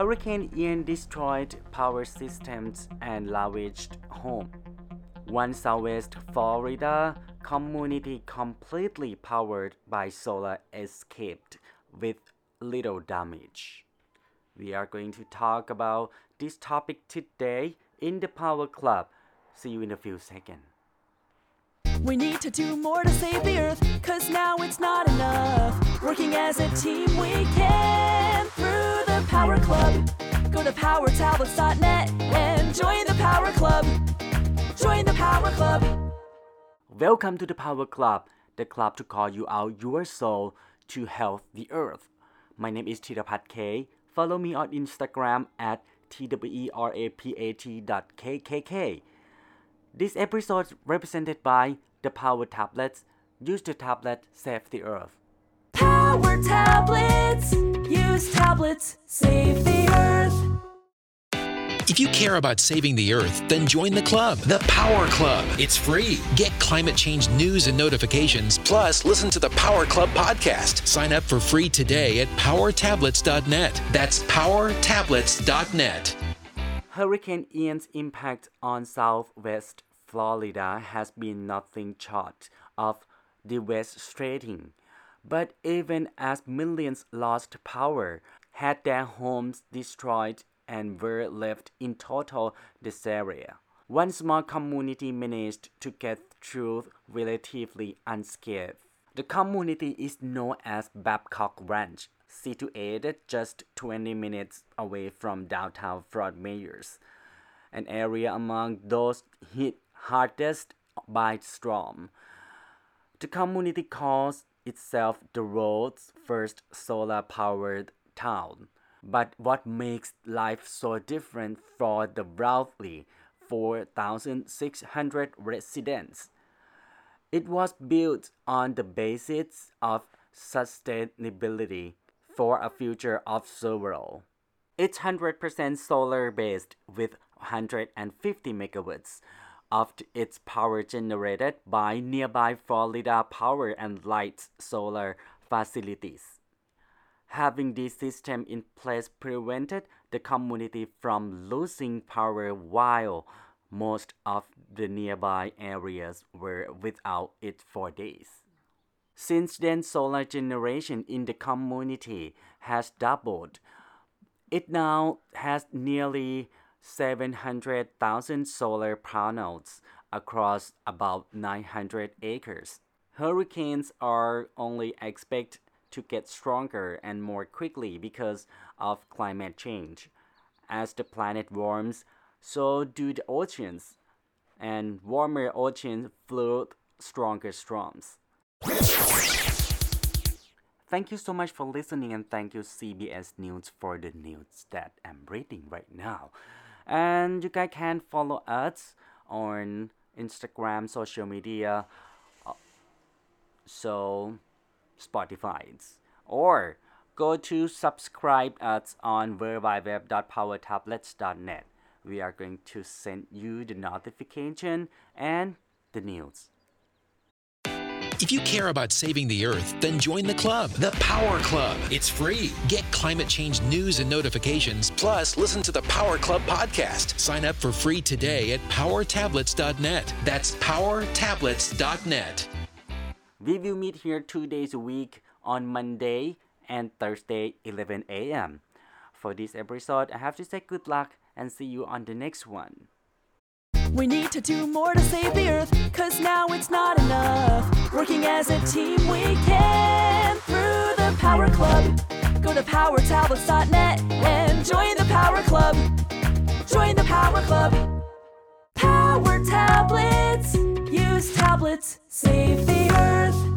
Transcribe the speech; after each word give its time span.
Hurricane 0.00 0.48
Ian 0.56 0.84
destroyed 0.84 1.56
power 1.72 2.04
systems 2.04 2.88
and 3.02 3.28
ravaged 3.28 3.98
home. 4.08 4.48
One 5.26 5.52
Southwest 5.52 6.14
Florida 6.32 7.16
community 7.42 8.22
completely 8.24 9.16
powered 9.16 9.74
by 9.88 10.08
solar 10.08 10.58
escaped 10.72 11.58
with 12.00 12.18
little 12.60 13.00
damage. 13.00 13.86
We 14.56 14.72
are 14.72 14.86
going 14.86 15.10
to 15.12 15.24
talk 15.24 15.68
about 15.68 16.10
this 16.38 16.56
topic 16.58 17.08
today 17.08 17.74
in 18.00 18.20
the 18.20 18.28
Power 18.28 18.68
Club. 18.68 19.08
See 19.56 19.70
you 19.70 19.80
in 19.80 19.90
a 19.90 19.96
few 19.96 20.20
seconds. 20.20 20.62
We 22.02 22.16
need 22.16 22.40
to 22.42 22.50
do 22.50 22.76
more 22.76 23.02
to 23.02 23.10
save 23.10 23.42
the 23.42 23.58
earth, 23.58 24.02
cause 24.02 24.30
now 24.30 24.58
it's 24.58 24.78
not 24.78 25.08
enough. 25.08 26.00
Working 26.00 26.34
as 26.34 26.60
a 26.60 26.68
team, 26.76 27.08
we 27.16 27.44
can 27.56 28.48
Power 29.38 29.58
Club. 29.60 29.94
Go 30.50 30.64
to 30.64 30.72
powertablets.net 30.72 32.10
and 32.20 32.74
join 32.74 33.06
the 33.06 33.14
Power 33.14 33.52
Club. 33.52 33.86
Join 34.76 35.04
the 35.04 35.12
Power 35.14 35.52
Club. 35.52 35.84
Welcome 36.98 37.38
to 37.38 37.46
the 37.46 37.54
Power 37.54 37.86
Club, 37.86 38.26
the 38.56 38.64
club 38.64 38.96
to 38.96 39.04
call 39.04 39.30
you 39.30 39.46
out 39.48 39.80
your 39.80 40.04
soul 40.04 40.56
to 40.88 41.04
help 41.04 41.42
the 41.54 41.68
earth. 41.70 42.08
My 42.56 42.70
name 42.70 42.88
is 42.88 42.98
Thirapat 42.98 43.46
K. 43.46 43.86
Follow 44.12 44.38
me 44.38 44.54
on 44.54 44.72
Instagram 44.72 45.46
at 45.56 45.84
twerapat.kkk. 46.10 47.12
This 49.94 50.16
episode 50.16 50.66
is 50.66 50.74
represented 50.84 51.44
by 51.44 51.76
the 52.02 52.10
Power 52.10 52.44
Tablets. 52.44 53.04
Use 53.40 53.62
the 53.62 53.74
tablet, 53.74 54.24
save 54.34 54.68
the 54.70 54.82
earth. 54.82 55.14
Power 55.74 56.42
tablets. 56.42 57.57
Use 59.22 59.64
tablets. 59.64 59.64
Save 59.64 59.64
the 59.64 59.88
earth. 59.94 60.34
If 61.90 61.98
you 61.98 62.08
care 62.08 62.36
about 62.36 62.60
saving 62.60 62.94
the 62.96 63.14
earth, 63.14 63.42
then 63.48 63.66
join 63.66 63.92
the 63.92 64.02
club, 64.02 64.38
the 64.38 64.58
Power 64.68 65.06
Club. 65.08 65.46
It's 65.58 65.76
free. 65.76 66.18
Get 66.36 66.52
climate 66.60 66.96
change 66.96 67.28
news 67.30 67.66
and 67.66 67.76
notifications, 67.78 68.58
plus 68.58 69.04
listen 69.04 69.30
to 69.30 69.38
the 69.38 69.50
Power 69.50 69.86
Club 69.86 70.10
podcast. 70.10 70.86
Sign 70.86 71.12
up 71.12 71.22
for 71.22 71.40
free 71.40 71.68
today 71.68 72.20
at 72.20 72.28
powertablets.net. 72.36 73.82
That's 73.92 74.22
powertablets.net. 74.24 76.16
Hurricane 76.90 77.46
Ian's 77.54 77.88
impact 77.94 78.48
on 78.62 78.84
southwest 78.84 79.82
Florida 80.06 80.78
has 80.78 81.10
been 81.12 81.46
nothing 81.46 81.94
short 81.98 82.50
of 82.76 83.04
devastating. 83.46 84.72
But 85.24 85.52
even 85.62 86.08
as 86.16 86.42
millions 86.46 87.04
lost 87.12 87.62
power, 87.62 88.22
had 88.58 88.82
their 88.82 89.04
homes 89.04 89.62
destroyed, 89.70 90.42
and 90.66 91.00
were 91.00 91.28
left 91.28 91.70
in 91.78 91.94
total 91.94 92.56
disarray, 92.82 93.46
one 93.86 94.10
small 94.10 94.42
community 94.42 95.12
managed 95.12 95.70
to 95.78 95.92
get 95.92 96.18
through 96.40 96.84
relatively 97.06 97.96
unscathed. 98.04 98.82
The 99.14 99.22
community 99.22 99.90
is 99.90 100.18
known 100.20 100.56
as 100.64 100.90
Babcock 100.92 101.60
Ranch, 101.60 102.08
situated 102.26 103.28
just 103.28 103.62
20 103.76 104.12
minutes 104.14 104.64
away 104.76 105.10
from 105.10 105.46
downtown 105.46 106.02
Fort 106.10 106.36
Myers, 106.36 106.98
an 107.72 107.86
area 107.86 108.34
among 108.34 108.80
those 108.82 109.22
hit 109.54 109.76
hardest 109.92 110.74
by 111.06 111.38
storm. 111.40 112.10
The 113.20 113.28
community 113.28 113.84
calls 113.84 114.46
itself 114.66 115.20
the 115.32 115.44
world's 115.44 116.12
first 116.26 116.62
solar 116.72 117.22
powered 117.22 117.92
town. 118.18 118.68
But 119.02 119.34
what 119.38 119.64
makes 119.64 120.12
life 120.26 120.66
so 120.66 120.98
different 120.98 121.58
for 121.78 122.06
the 122.08 122.24
roughly 122.24 123.06
4,600 123.38 125.34
residents? 125.38 126.30
It 127.30 127.48
was 127.48 127.74
built 127.74 128.30
on 128.46 128.74
the 128.74 128.84
basis 128.84 129.72
of 129.80 130.02
sustainability 130.34 131.94
for 132.34 132.60
a 132.60 132.70
future 132.70 133.22
of 133.26 133.46
solar. 133.46 134.22
It's 134.76 134.98
100% 134.98 135.78
solar 135.78 136.30
based 136.30 136.76
with 136.86 137.16
150 137.36 138.52
megawatts 138.52 139.20
of 139.70 139.92
its 140.14 140.40
power 140.44 140.82
generated 140.82 141.54
by 141.66 142.00
nearby 142.00 142.54
Florida 142.54 143.24
Power 143.28 143.70
and 143.70 144.04
Light 144.04 144.48
solar 144.58 145.16
facilities. 145.48 146.37
Having 147.28 147.74
this 147.74 147.96
system 147.96 148.44
in 148.48 148.64
place 148.74 149.08
prevented 149.08 149.84
the 150.10 150.18
community 150.18 150.86
from 151.00 151.48
losing 151.48 152.00
power 152.00 152.54
while 152.54 153.26
most 153.70 154.14
of 154.24 154.44
the 154.74 154.88
nearby 154.88 155.52
areas 155.58 156.24
were 156.32 156.66
without 156.80 157.32
it 157.42 157.60
for 157.60 157.90
days. 157.90 158.42
Since 159.14 159.58
then, 159.58 159.82
solar 159.82 160.24
generation 160.24 161.04
in 161.08 161.26
the 161.26 161.34
community 161.34 162.34
has 162.60 162.92
doubled. 162.98 163.58
It 164.50 164.70
now 164.70 165.18
has 165.34 165.66
nearly 165.72 166.48
700,000 166.80 168.46
solar 168.46 168.96
panels 168.96 169.82
across 170.12 170.72
about 170.86 171.26
900 171.34 172.12
acres. 172.22 172.80
Hurricanes 173.12 173.92
are 174.00 174.48
only 174.56 174.94
expected 175.02 175.60
to 175.90 176.02
get 176.02 176.28
stronger 176.28 177.00
and 177.02 177.22
more 177.22 177.44
quickly 177.44 177.98
because 177.98 178.46
of 178.78 179.08
climate 179.10 179.56
change. 179.56 180.10
As 180.68 180.92
the 180.92 181.04
planet 181.04 181.50
warms, 181.50 182.04
so 182.40 182.84
do 182.84 183.12
the 183.12 183.24
oceans, 183.28 183.94
and 184.60 185.00
warmer 185.02 185.50
oceans 185.54 186.10
flood 186.26 186.68
stronger 186.98 187.52
storms. 187.52 188.18
Thank 190.88 191.10
you 191.10 191.18
so 191.18 191.34
much 191.34 191.50
for 191.50 191.66
listening, 191.66 192.12
and 192.14 192.28
thank 192.30 192.54
you 192.54 192.62
CBS 192.62 193.32
News 193.36 193.70
for 193.78 193.98
the 193.98 194.10
news 194.14 194.64
that 194.70 194.92
I'm 195.04 195.20
reading 195.28 195.64
right 195.68 195.88
now. 195.94 196.30
And 196.86 197.44
you 197.44 197.50
guys 197.50 197.68
can 197.72 198.00
follow 198.10 198.42
us 198.46 198.94
on 199.28 199.90
Instagram, 200.18 200.88
social 200.88 201.26
media, 201.26 201.84
uh, 202.46 202.52
so 203.66 204.38
Spotify, 204.98 205.62
or 206.26 206.78
go 207.16 207.36
to 207.36 207.68
subscribe 207.68 208.56
us 208.60 208.96
on 209.02 209.38
worldwideweb.powertablets.net. 209.38 211.64
We 212.04 212.20
are 212.20 212.32
going 212.32 212.58
to 212.66 212.84
send 212.84 213.26
you 213.30 213.64
the 213.64 213.74
notification 213.74 214.88
and 215.14 215.56
the 215.92 216.00
news. 216.00 216.50
If 218.20 218.32
you 218.32 218.40
care 218.40 218.66
about 218.68 218.90
saving 218.90 219.28
the 219.28 219.46
earth, 219.46 219.76
then 219.80 220.00
join 220.00 220.26
the 220.26 220.34
club, 220.34 220.70
the 220.70 220.90
Power 220.92 221.38
Club. 221.38 221.76
It's 221.88 222.08
free. 222.08 222.50
Get 222.66 222.82
climate 222.90 223.28
change 223.28 223.62
news 223.62 224.00
and 224.00 224.10
notifications, 224.10 224.90
plus 224.90 225.36
listen 225.36 225.62
to 225.62 225.70
the 225.70 225.82
Power 225.82 226.18
Club 226.18 226.42
podcast. 226.42 227.16
Sign 227.18 227.44
up 227.44 227.54
for 227.54 227.70
free 227.70 228.00
today 228.00 228.54
at 228.54 228.60
powertablets.net. 228.70 230.12
That's 230.24 230.56
powertablets.net. 230.56 232.48
We 233.40 233.58
will 233.58 233.76
meet 233.76 233.96
here 233.96 234.20
two 234.20 234.46
days 234.46 234.74
a 234.74 234.78
week 234.78 235.22
on 235.44 235.66
Monday 235.66 236.38
and 236.68 236.90
Thursday, 236.98 237.54
11 237.64 238.04
a.m. 238.08 238.60
For 239.12 239.32
this 239.32 239.54
episode, 239.54 240.10
I 240.10 240.18
have 240.18 240.34
to 240.36 240.44
say 240.44 240.60
good 240.66 240.88
luck 240.88 241.16
and 241.36 241.52
see 241.52 241.64
you 241.64 241.86
on 241.86 242.04
the 242.04 242.14
next 242.14 242.46
one. 242.46 242.88
We 243.92 244.06
need 244.06 244.32
to 244.32 244.40
do 244.40 244.66
more 244.66 244.92
to 244.92 245.00
save 245.00 245.34
the 245.34 245.48
earth, 245.50 245.92
cause 245.92 246.20
now 246.20 246.46
it's 246.48 246.68
not 246.68 246.98
enough. 246.98 247.92
Working 247.92 248.24
as 248.24 248.50
a 248.50 248.60
team, 248.66 248.98
we 249.08 249.22
can 249.46 250.36
through 250.38 250.94
the 250.96 251.16
Power 251.18 251.48
Club. 251.48 252.00
Go 252.42 252.52
to 252.52 252.62
powertablets.net 252.62 254.00
and 254.10 254.64
join 254.66 254.96
the 254.96 255.04
Power 255.04 255.42
Club. 255.42 255.76
Join 256.66 256.96
the 256.96 257.04
Power 257.04 257.40
Club. 257.42 257.87
Save 262.08 262.66
the 262.66 262.90
earth. 262.96 263.47